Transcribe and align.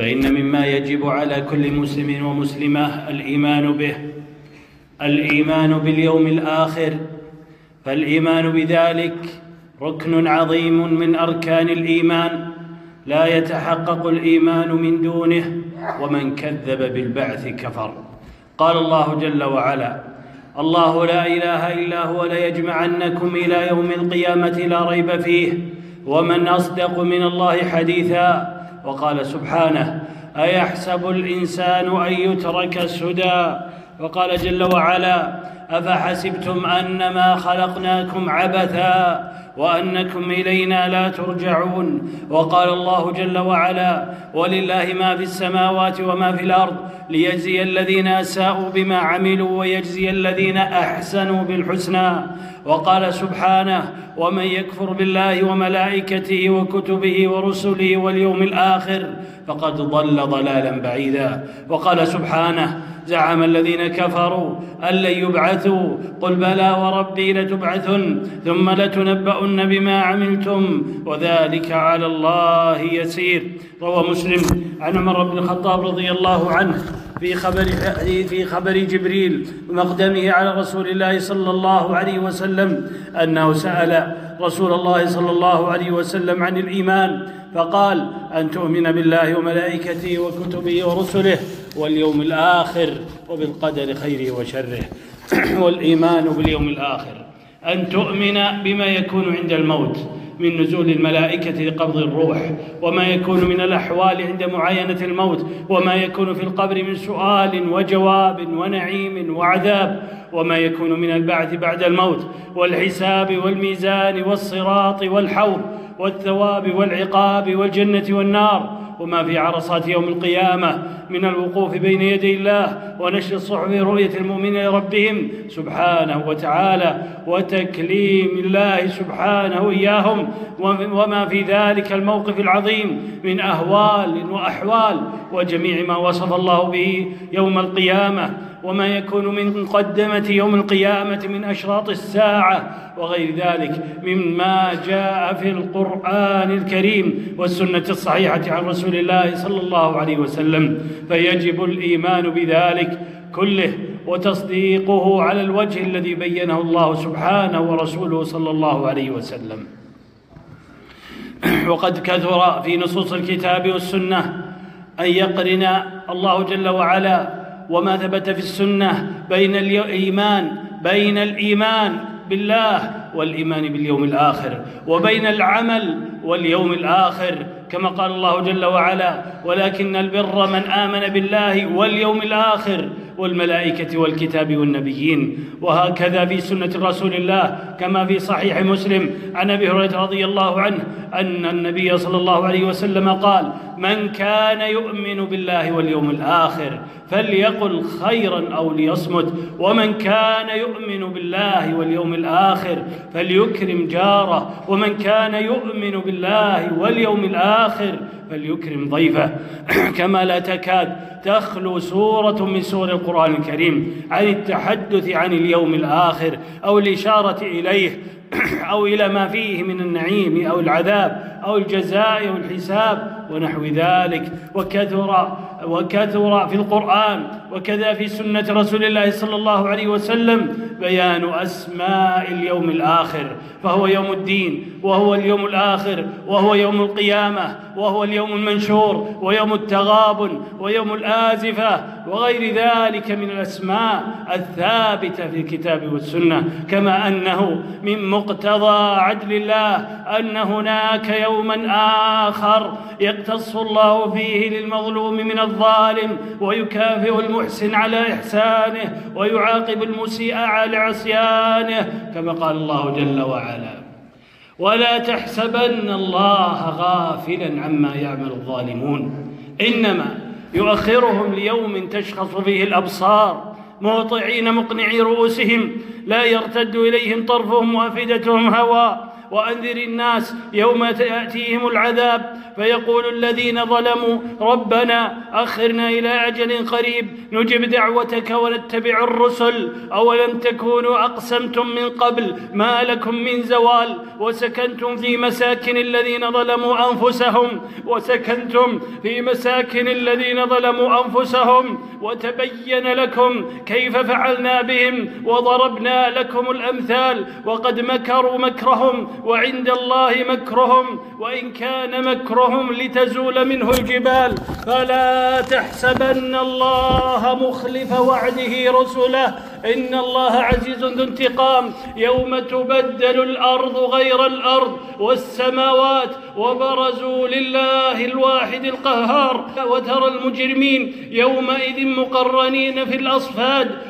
فإن 0.00 0.34
مما 0.34 0.66
يجب 0.66 1.06
على 1.06 1.40
كل 1.50 1.72
مسلم 1.72 2.26
ومسلمة 2.26 3.08
الإيمان 3.10 3.72
به 3.72 3.96
الإيمان 5.02 5.78
باليوم 5.78 6.26
الآخر 6.26 6.96
فالإيمان 7.84 8.52
بذلك 8.52 9.14
ركن 9.82 10.26
عظيم 10.26 10.94
من 10.94 11.16
أركان 11.16 11.68
الإيمان 11.68 12.48
لا 13.06 13.36
يتحقق 13.36 14.06
الإيمان 14.06 14.72
من 14.72 15.02
دونه 15.02 15.62
ومن 16.00 16.34
كذب 16.34 16.94
بالبعث 16.94 17.48
كفر. 17.48 17.94
قال 18.58 18.76
الله 18.76 19.14
جل 19.14 19.44
وعلا 19.44 20.00
الله 20.58 21.06
لا 21.06 21.26
إله 21.26 21.72
إلا 21.72 22.06
هو 22.06 22.24
ليجمعنكم 22.24 23.36
إلى 23.36 23.68
يوم 23.68 23.90
القيامة 23.90 24.58
لا 24.58 24.88
ريب 24.88 25.20
فيه 25.20 25.52
ومن 26.06 26.48
أصدق 26.48 26.98
من 27.00 27.22
الله 27.22 27.56
حديثا 27.56 28.59
وقال 28.84 29.26
سبحانه 29.26 30.02
أيحسب 30.36 31.08
الإنسان 31.10 31.96
أن 32.06 32.12
يترك 32.12 32.86
سدى 32.86 33.56
وقال 34.00 34.36
جل 34.36 34.62
وعلا 34.74 35.40
أفحسبتم 35.70 36.66
أنما 36.66 37.36
خلقناكم 37.36 38.30
عبثا 38.30 39.30
وأنكم 39.56 40.30
إلينا 40.30 40.88
لا 40.88 41.08
ترجعون؟ 41.08 42.12
وقال 42.30 42.68
الله 42.68 43.12
جل 43.12 43.38
وعلا 43.38 44.04
ولله 44.34 44.92
ما 44.98 45.16
في 45.16 45.22
السماوات 45.22 46.00
وما 46.00 46.32
في 46.32 46.42
الأرض 46.42 46.76
ليجزي 47.10 47.62
الذين 47.62 48.06
أساءوا 48.06 48.70
بما 48.70 48.96
عملوا 48.96 49.58
ويجزي 49.58 50.10
الذين 50.10 50.56
أحسنوا 50.56 51.42
بالحسنى 51.44 52.12
وقال 52.64 53.14
سبحانه 53.14 53.92
ومن 54.16 54.44
يكفر 54.44 54.92
بالله 54.92 55.46
وملائكته 55.46 56.50
وكتبه 56.50 57.28
ورسله 57.28 57.96
واليوم 57.96 58.42
الآخر 58.42 59.06
فقد 59.46 59.76
ضل 59.76 60.16
ضلالا 60.26 60.80
بعيدا 60.80 61.44
وقال 61.68 62.08
سبحانه 62.08 62.80
زعم 63.06 63.42
الذين 63.42 63.86
كفروا 63.86 64.54
أن 64.90 64.94
لن 64.94 65.18
يبعثوا. 65.18 65.96
قل 66.20 66.34
بلى 66.34 66.70
وربي 66.82 67.32
لتبعثن 67.32 68.22
ثم 68.44 68.70
لتنبؤن 68.70 69.68
بما 69.68 70.00
عملتم 70.02 70.82
وذلك 71.06 71.72
على 71.72 72.06
الله 72.06 72.80
يسير. 72.80 73.42
روى 73.82 74.10
مسلم 74.10 74.42
عن 74.80 74.96
عمر 74.96 75.22
بن 75.22 75.38
الخطاب 75.38 75.80
رضي 75.86 76.10
الله 76.10 76.52
عنه 76.52 76.84
في 77.20 77.34
خبر 77.34 77.64
في 78.28 78.44
خبر 78.44 78.72
جبريل 78.72 79.46
ومقدمه 79.70 80.30
على 80.30 80.60
رسول 80.60 80.88
الله 80.88 81.18
صلى 81.18 81.50
الله 81.50 81.96
عليه 81.96 82.18
وسلم 82.18 82.90
أنه 83.22 83.52
سأل 83.52 84.16
رسول 84.40 84.72
الله 84.72 85.06
صلى 85.06 85.30
الله 85.30 85.68
عليه 85.68 85.90
وسلم 85.90 86.42
عن 86.42 86.56
الإيمان 86.56 87.26
فقال 87.54 88.10
أن 88.34 88.50
تؤمن 88.50 88.92
بالله 88.92 89.38
وملائكته 89.38 90.18
وكتبه 90.18 90.84
ورسله 90.84 91.38
واليوم 91.76 92.20
الآخر 92.20 92.94
وبالقدر 93.28 93.94
خيره 93.94 94.30
وشره. 94.30 94.84
والإيمان 95.62 96.24
باليوم 96.24 96.68
الآخر. 96.68 97.24
أن 97.64 97.88
تؤمن 97.88 98.62
بما 98.64 98.86
يكون 98.86 99.36
عند 99.36 99.52
الموت 99.52 99.98
من 100.40 100.60
نزول 100.60 100.90
الملائكة 100.90 101.64
لقبض 101.64 101.96
الروح 101.96 102.50
وما 102.82 103.08
يكون 103.08 103.44
من 103.44 103.60
الأحوال 103.60 104.22
عند 104.22 104.42
معاينة 104.42 105.04
الموت 105.04 105.46
وما 105.68 105.94
يكون 105.94 106.34
في 106.34 106.42
القبر 106.42 106.82
من 106.82 106.94
سؤال 106.94 107.72
وجواب 107.72 108.48
ونعيم 108.52 109.36
وعذاب 109.36 110.02
وما 110.32 110.58
يكون 110.58 111.00
من 111.00 111.10
البعث 111.10 111.54
بعد 111.54 111.82
الموت 111.82 112.26
والحساب 112.56 113.36
والميزان 113.44 114.22
والصراط 114.22 115.02
والحوض 115.02 115.60
والثواب 116.00 116.74
والعقاب 116.74 117.56
والجنة 117.56 118.04
والنار 118.10 118.80
وما 119.00 119.24
في 119.24 119.38
عرصات 119.38 119.88
يوم 119.88 120.04
القيامة 120.04 120.82
من 121.10 121.24
الوقوف 121.24 121.76
بين 121.76 122.02
يدي 122.02 122.36
الله 122.36 122.96
ونشر 123.00 123.36
الصحف 123.36 123.70
رؤية 123.70 124.10
المؤمنين 124.20 124.66
لربهم 124.66 125.28
سبحانه 125.48 126.28
وتعالى 126.28 127.02
وتكليم 127.26 128.38
الله 128.38 128.86
سبحانه 128.86 129.70
إياهم 129.70 130.28
وما 130.60 131.26
في 131.26 131.42
ذلك 131.42 131.92
الموقف 131.92 132.40
العظيم 132.40 133.20
من 133.24 133.40
أهوال 133.40 134.30
وأحوال 134.30 135.00
وجميع 135.32 135.86
ما 135.86 135.96
وصف 135.96 136.32
الله 136.32 136.62
به 136.62 137.06
يوم 137.32 137.58
القيامة 137.58 138.30
وما 138.64 138.86
يكون 138.86 139.34
من 139.34 139.62
مقدمة 139.62 140.30
يوم 140.30 140.54
القيامة 140.54 141.26
من 141.28 141.44
أشراط 141.44 141.88
الساعة 141.88 142.70
وغير 142.98 143.34
ذلك 143.34 143.84
مما 144.02 144.72
جاء 144.86 145.34
في 145.34 145.50
القرآن 145.50 145.89
الكريم 146.50 147.34
والسنة 147.38 147.84
الصحيحة 147.88 148.50
عن 148.50 148.64
رسول 148.64 148.94
الله 148.94 149.34
صلى 149.34 149.60
الله 149.60 149.96
عليه 149.96 150.18
وسلم 150.18 150.78
فيجب 151.08 151.64
الإيمان 151.64 152.30
بذلك 152.30 152.98
كله 153.32 153.72
وتصديقه 154.06 155.22
على 155.22 155.40
الوجه 155.40 155.82
الذي 155.82 156.14
بينه 156.14 156.60
الله 156.60 156.94
سبحانه 156.94 157.60
ورسوله 157.60 158.22
صلى 158.22 158.50
الله 158.50 158.86
عليه 158.86 159.10
وسلم. 159.10 159.66
وقد 161.68 161.98
كثر 161.98 162.62
في 162.62 162.76
نصوص 162.76 163.12
الكتاب 163.12 163.68
والسنة 163.68 164.44
أن 165.00 165.04
يقرن 165.04 165.66
الله 166.10 166.42
جل 166.42 166.68
وعلا 166.68 167.40
وما 167.70 167.96
ثبت 167.96 168.30
في 168.30 168.38
السنة 168.38 169.24
بين 169.30 169.56
الإيمان 169.56 170.50
بين 170.84 171.18
الإيمان 171.18 171.96
بالله 172.30 172.90
والإيمان 173.14 173.72
باليوم 173.72 174.04
الآخر 174.04 174.60
وبين 174.86 175.26
العمل 175.26 175.98
واليوم 176.24 176.72
الآخر 176.72 177.46
كما 177.70 177.88
قال 177.88 178.10
الله 178.10 178.40
جل 178.40 178.64
وعلا 178.64 179.22
ولكن 179.44 179.96
البر 179.96 180.46
من 180.46 180.62
آمن 180.70 181.00
بالله 181.00 181.66
واليوم 181.66 182.22
الآخر 182.22 182.88
والملائكة 183.18 183.98
والكتاب 183.98 184.56
والنبيين 184.56 185.38
وهكذا 185.60 186.24
في 186.24 186.40
سنة 186.40 186.70
رسول 186.76 187.14
الله 187.14 187.58
كما 187.80 188.06
في 188.06 188.18
صحيح 188.18 188.60
مسلم 188.60 189.10
عن 189.34 189.50
أبي 189.50 189.70
هريرة 189.70 190.02
رضي 190.02 190.24
الله 190.24 190.60
عنه 190.60 190.78
أن 191.14 191.46
النبي 191.46 191.98
صلى 191.98 192.16
الله 192.16 192.46
عليه 192.46 192.64
وسلم 192.64 193.08
قال 193.08 193.52
من 193.80 194.08
كان 194.08 194.60
يؤمن 194.60 195.24
بالله 195.24 195.72
واليوم 195.72 196.10
الآخر 196.10 196.80
فليقل 197.10 197.82
خيرا 197.82 198.54
أو 198.54 198.72
ليصمت 198.72 199.34
ومن 199.58 199.92
كان 199.98 200.58
يؤمن 200.58 201.12
بالله 201.12 201.74
واليوم 201.74 202.14
الآخر 202.14 202.82
فليكرم 203.14 203.86
جاره 203.86 204.64
ومن 204.68 204.96
كان 204.96 205.34
يؤمن 205.34 206.00
بالله 206.00 206.78
واليوم 206.78 207.24
الآخر 207.24 207.98
فليكرم 208.30 208.88
ضيفه. 208.88 209.30
كما 209.98 210.24
لا 210.24 210.38
تكاد 210.38 210.96
تخلو 211.24 211.78
سورة 211.78 212.44
من 212.44 212.62
سور 212.62 212.88
القرآن 212.88 213.34
الكريم 213.34 214.02
عن 214.10 214.28
التحدث 214.28 215.08
عن 215.08 215.32
اليوم 215.32 215.74
الآخر 215.74 216.38
أو 216.64 216.78
الإشارة 216.78 217.42
إليه 217.42 217.98
أو 218.70 218.86
إلى 218.86 219.08
ما 219.08 219.28
فيه 219.28 219.62
من 219.62 219.80
النعيم 219.80 220.46
أو 220.46 220.60
العذاب 220.60 221.40
أو 221.44 221.56
الجزاء 221.56 222.28
أو 222.28 222.36
الحساب 222.36 223.19
ونحو 223.32 223.64
ذلك 223.64 224.32
وكثر 224.54 225.36
وكثر 225.64 226.48
في 226.48 226.54
القرآن 226.54 227.26
وكذا 227.52 227.94
في 227.94 228.08
سنة 228.08 228.46
رسول 228.50 228.84
الله 228.84 229.10
صلى 229.10 229.36
الله 229.36 229.68
عليه 229.68 229.86
وسلم 229.86 230.70
بيان 230.80 231.28
أسماء 231.28 232.32
اليوم 232.32 232.70
الآخر 232.70 233.26
فهو 233.62 233.86
يوم 233.86 234.12
الدين 234.12 234.64
وهو 234.82 235.14
اليوم 235.14 235.46
الآخر 235.46 236.06
وهو 236.26 236.54
يوم 236.54 236.80
القيامة 236.80 237.56
وهو 237.76 238.04
اليوم 238.04 238.32
المنشور 238.32 239.08
ويوم 239.20 239.54
التغابن 239.54 240.40
ويوم 240.60 240.94
الآزفة 240.94 241.84
وغير 242.08 242.54
ذلك 242.54 243.10
من 243.10 243.30
الأسماء 243.30 244.02
الثابتة 244.34 245.28
في 245.30 245.40
الكتاب 245.40 245.92
والسنة 245.92 246.44
كما 246.68 247.08
أنه 247.08 247.62
من 247.82 248.10
مقتضى 248.10 249.00
عدل 249.00 249.32
الله 249.32 249.76
أن 250.18 250.36
هناك 250.36 251.08
يوما 251.08 251.56
آخر 252.28 252.72
يقتص 253.20 253.56
الله 253.56 254.10
فيه 254.10 254.60
للمظلوم 254.60 255.14
من 255.14 255.38
الظالم 255.38 256.18
ويكافئ 256.40 257.18
المحسن 257.26 257.74
على 257.74 258.12
إحسانه 258.14 259.02
ويعاقب 259.14 259.82
المسيء 259.82 260.34
على 260.34 260.76
عصيانه 260.76 262.10
كما 262.14 262.32
قال 262.32 262.56
الله 262.56 262.90
جل 262.90 263.22
وعلا 263.22 263.80
ولا 264.58 264.98
تحسبن 264.98 265.90
الله 265.90 266.68
غافلا 266.68 267.62
عما 267.64 267.94
يعمل 267.94 268.30
الظالمون 268.30 269.34
إنما 269.68 270.18
يؤخرهم 270.54 271.34
ليوم 271.34 271.88
تشخص 271.88 272.36
فيه 272.36 272.64
الأبصار 272.64 273.54
مهطعين 273.80 274.54
مقنعي 274.54 275.00
رؤوسهم 275.00 275.70
لا 276.06 276.24
يرتد 276.24 276.76
إليهم 276.76 277.26
طرفهم 277.26 277.74
وأفئدتهم 277.74 278.54
هوى 278.54 279.09
وأنذر 279.30 279.76
الناس 279.76 280.34
يوم 280.52 280.84
يأتيهم 280.84 281.66
العذاب. 281.66 282.40
فيقول 282.56 283.04
الذين 283.08 283.64
ظلموا 283.64 284.18
ربنا 284.40 285.24
أخرنا 285.32 285.88
إلى 285.88 286.08
أجل 286.08 286.68
قريب 286.68 287.06
نجب 287.32 287.64
دعوتك 287.64 288.30
ونتبع 288.30 289.04
الرسل. 289.04 289.72
أولم 289.92 290.38
تكونوا 290.38 291.04
أقسمتم 291.04 291.66
من 291.66 291.88
قبل؟ 291.88 292.36
ما 292.54 292.82
لكم 292.82 293.14
من 293.14 293.42
زوال. 293.42 293.98
وسكنتم 294.18 294.96
في 294.96 295.16
مساكن 295.16 295.76
الذين 295.76 296.30
ظلموا 296.30 296.92
أنفسهم. 296.92 297.60
وسكنتم 297.86 298.80
في 299.02 299.22
مساكن 299.22 299.88
الذين 299.88 300.46
ظلموا 300.46 301.04
أنفسهم. 301.04 301.80
وتبين 302.02 302.86
لكم 302.92 303.44
كيف 303.66 303.96
فعلنا 303.96 304.62
بهم 304.62 305.22
وضربنا 305.24 306.18
لكم 306.18 306.50
الأمثال. 306.50 307.26
وقد 307.44 307.80
مكروا 307.80 308.38
مكرهم 308.38 309.19
وعند 309.24 309.68
الله 309.68 310.12
مكرهم 310.28 311.00
وإن 311.18 311.52
كان 311.52 312.04
مكرهم 312.04 312.72
لتزول 312.72 313.44
منه 313.44 313.70
الجبال. 313.70 314.34
فلا 314.66 315.40
تحسبن 315.40 316.34
الله 316.34 317.38
مخلف 317.40 318.00
وعده 318.00 318.72
رسله. 318.80 319.34
إن 319.64 319.94
الله 319.94 320.32
عزيز 320.32 320.84
ذو 320.84 321.04
انتقام. 321.04 321.72
يوم 321.96 322.38
تبدل 322.38 323.22
الأرض 323.22 323.76
غير 323.76 324.26
الأرض 324.26 324.78
والسماوات 325.00 326.10
وبرزوا 326.36 327.28
لله 327.28 328.04
الواحد 328.04 328.64
القهار. 328.64 329.46
وترى 329.70 330.08
المجرمين 330.08 331.08
يومئذ 331.10 331.86
مقرنين 331.86 332.84
في 332.84 332.96
الأصفاد. 332.96 333.89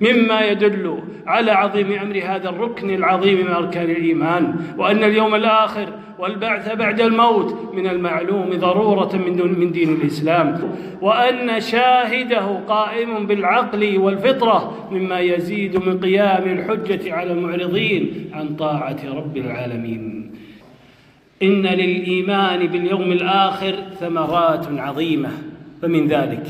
مما 0.00 0.40
يدل 0.40 0.98
على 1.26 1.50
عظيم 1.50 1.92
أمر 1.92 2.20
هذا 2.24 2.48
الركن 2.48 2.90
العظيم 2.90 3.38
من 3.38 3.48
أركان 3.48 3.90
الإيمان 3.90 4.54
وأن 4.78 5.04
اليوم 5.04 5.34
الآخر 5.34 5.88
والبعث 6.18 6.74
بعد 6.74 7.00
الموت 7.00 7.74
من 7.74 7.86
المعلوم 7.86 8.50
ضرورة 8.50 9.16
من 9.58 9.72
دين 9.72 9.92
الإسلام 9.92 10.74
وأن 11.00 11.60
شاهده 11.60 12.60
قائم 12.68 13.26
بالعقل 13.26 13.98
والفطرة 13.98 14.88
مما 14.90 15.20
يزيد 15.20 15.76
من 15.76 16.00
قيام 16.00 16.58
الحجة 16.58 17.14
على 17.14 17.32
المعرضين 17.32 18.30
عن 18.34 18.56
طاعة 18.56 18.98
رب 19.14 19.36
العالمين. 19.36 20.30
إن 21.42 21.62
للإيمان 21.66 22.66
باليوم 22.66 23.12
الآخر 23.12 23.74
ثمرات 24.00 24.66
عظيمة 24.78 25.30
فمن 25.82 26.06
ذلك 26.06 26.46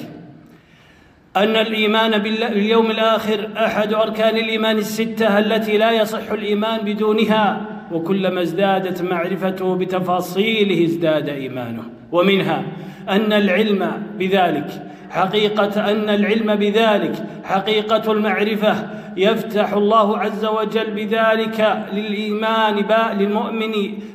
أن 1.37 1.57
الإيمان 1.57 2.19
باليوم 2.19 2.91
الآخر 2.91 3.49
أحد 3.57 3.95
أركان 3.95 4.37
الإيمان 4.37 4.79
الستة 4.79 5.39
التي 5.39 5.79
لا 5.79 5.91
يصح 5.91 6.33
الإيمان 6.33 6.81
بدونها 6.85 7.61
وكلما 7.93 8.43
ازدادت 8.43 9.03
معرفته 9.03 9.77
بتفاصيله 9.77 10.85
ازداد 10.85 11.29
إيمانه. 11.29 11.83
ومنها 12.13 12.63
أن 13.09 13.33
العلم 13.33 13.93
بذلك 14.19 14.83
حقيقة 15.11 15.91
أن 15.91 16.09
العلم 16.09 16.55
بذلك 16.55 17.15
حقيقة 17.45 18.13
المعرفة 18.13 18.75
يفتح 19.17 19.73
الله 19.73 20.19
عز 20.19 20.45
وجل 20.45 20.91
بذلك 20.91 21.87
للإيمان 21.93 22.83
باب 22.83 23.21
للمؤمن 23.21 23.73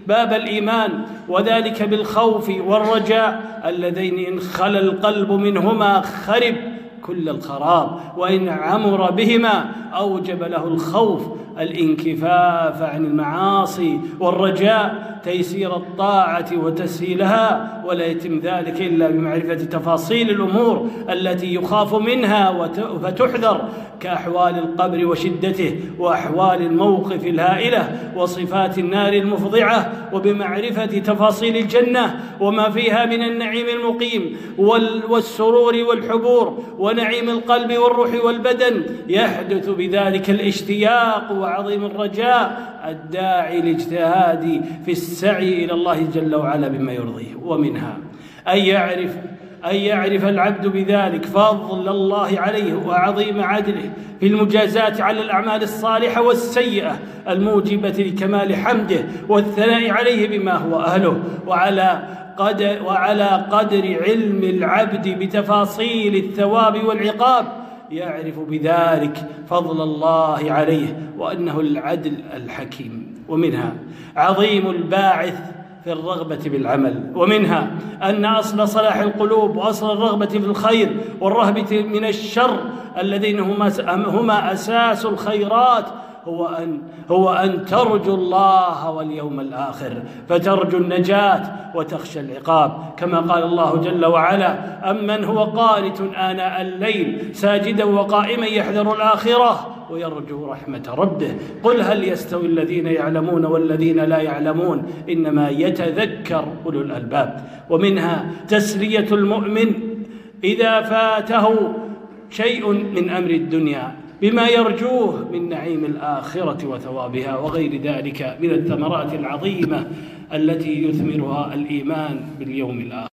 باب 0.08 0.34
الإيمان 0.34 0.90
وذلك 1.30 1.84
بالخوف 1.84 2.50
والرجاء 2.50 3.62
اللذين 3.66 4.20
إن 4.34 4.40
خل 4.40 4.78
القلب 4.78 5.32
منهما 5.32 6.02
خرب 6.02 6.56
كل 7.02 7.30
الخراب 7.30 8.00
وإن 8.18 8.50
عمر 8.50 9.12
بهما 9.12 9.72
أوجب 9.94 10.44
له 10.44 10.68
الخوف 10.68 11.22
الانكفاف 11.60 12.82
عن 12.82 13.06
المعاصي 13.06 14.00
والرجاء 14.20 15.12
تيسير 15.24 15.76
الطاعة 15.76 16.50
وتسهيلها 16.54 17.82
ولا 17.86 18.06
يتم 18.06 18.40
ذلك 18.40 18.82
إلا 18.82 19.10
بمعرفة 19.10 19.54
تفاصيل 19.54 20.30
الأمور 20.30 20.90
التي 21.10 21.56
يخاف 21.56 21.96
منها 21.96 22.68
فتحذر 23.04 23.62
كأحوال 24.00 24.58
القبر 24.58 25.06
وشدته 25.06 25.80
وأحوال 26.00 26.62
الموقف 26.62 27.28
الهائلة 27.28 28.12
وصفات 28.16 28.78
النار 28.78 29.14
المفضعة 29.14 29.92
وبمعرفة 30.14 30.86
تفاصيل 30.86 31.58
الجنة 31.58 32.20
وما 32.40 32.70
فيها 32.70 33.06
من 33.06 33.24
النعيم 33.24 33.66
المقيم 33.70 34.38
والسرور 35.10 35.76
والحبور 35.90 36.64
ونعيم 36.80 37.30
القلب 37.30 37.78
والروح 37.78 38.26
والبدن. 38.26 38.84
يحدث 39.08 39.70
بذلك 39.70 40.30
الاشتياق 40.30 41.32
وعظيم 41.42 41.86
الرجاء 41.86 42.62
الداعي 42.90 43.62
لاجتهاد 43.62 44.62
في 44.86 44.92
السعي 44.92 45.66
إلى 45.66 45.74
الله 45.74 46.08
جل 46.14 46.36
وعلا 46.36 46.68
بما 46.68 46.94
يرضيه 46.94 47.36
ومنها. 47.42 47.98
أن 48.48 48.58
يعرف 48.58 49.12
أن 49.66 49.76
يعرف 49.76 50.26
العبد 50.26 50.68
بذلك 50.68 51.26
فضل 51.26 51.88
الله 51.90 52.40
عليه 52.40 52.74
وعظيم 52.74 53.42
عدله 53.42 53.92
في 54.20 54.28
المجازات 54.28 55.02
على 55.02 55.22
الأعمال 55.22 55.64
الصالحة 55.64 56.22
والسيئة 56.22 57.00
الموجبة 57.30 57.90
لكمال 57.90 58.56
حمده 58.56 59.04
والثناء 59.30 59.90
عليه 59.92 60.38
بما 60.38 60.54
هو 60.54 60.80
أهله. 60.80 61.20
وعلى 61.48 62.02
قدر 62.38 62.84
وعلى 62.86 63.46
قدر 63.52 63.98
علم 64.08 64.44
العبد 64.44 65.10
بتفاصيل 65.20 66.16
الثواب 66.16 66.84
والعقاب 66.84 67.61
يعرف 67.92 68.40
بذلك 68.40 69.30
فضل 69.48 69.82
الله 69.82 70.52
عليه 70.52 70.98
وأنه 71.18 71.60
العدل 71.60 72.14
الحكيم. 72.34 73.24
ومنها 73.30 73.74
عظيم 74.16 74.70
الباعث 74.70 75.40
في 75.84 75.92
الرغبة 75.92 76.40
بالعمل. 76.46 77.12
ومنها 77.16 77.72
أن 78.04 78.26
أصل 78.26 78.68
صلاح 78.68 78.96
القلوب 78.96 79.56
وأصل 79.56 79.92
الرغبة 79.92 80.26
في 80.26 80.38
الخير 80.46 80.98
والرهبة 81.22 81.82
من 81.82 82.06
الشر 82.06 82.60
اللذين 83.00 83.40
هما 83.40 83.72
هما 83.90 84.54
أساس 84.54 85.06
الخيرات 85.06 85.86
هو 86.26 86.46
أن 86.48 86.82
هو 87.12 87.30
أن 87.30 87.66
ترجو 87.66 88.16
الله 88.16 88.90
واليوم 88.90 89.40
الآخر 89.40 89.94
فترجو 90.30 90.78
النجاة 90.78 91.42
وتخشى 91.76 92.20
العقاب. 92.20 92.72
كما 92.98 93.20
قال 93.20 93.44
الله 93.44 93.76
جل 93.76 94.06
وعلا 94.06 94.52
أمن 94.92 95.24
هو 95.24 95.44
قانت 95.44 96.02
آناء 96.02 96.62
الليل 96.62 97.36
ساجدا 97.36 97.84
وقائما 97.84 98.46
يحذر 98.46 98.96
الآخرة 98.96 99.78
ويرجو 99.90 100.46
رحمة 100.46 100.84
ربه. 100.98 101.36
قل 101.64 101.82
هل 101.82 102.04
يستوي 102.04 102.46
الذين 102.46 102.88
يعلمون 102.88 103.46
والذين 103.46 104.00
لا 104.00 104.18
يعلمون؟ 104.18 104.84
إنما 105.10 105.50
يتذكر 105.50 106.46
أولو 106.66 106.82
الألباب. 106.82 107.42
ومنها 107.70 108.26
تسلية 108.48 109.08
المؤمن 109.12 109.74
إذا 110.44 110.82
فاته 110.82 111.74
شيء 112.30 112.72
من 112.72 113.10
أمر 113.10 113.30
الدنيا. 113.30 114.01
بما 114.22 114.48
يرجوه 114.48 115.32
من 115.32 115.50
نعيم 115.50 115.86
الآخرة 115.86 116.68
وثوابها 116.68 117.38
وغير 117.38 117.82
ذلك 117.82 118.38
من 118.42 118.52
الثمرات 118.52 119.14
العظيمة 119.14 119.92
التي 120.34 120.84
يثمرها 120.84 121.54
الإيمان 121.54 122.22
باليوم 122.40 122.80
الآخر. 122.80 123.11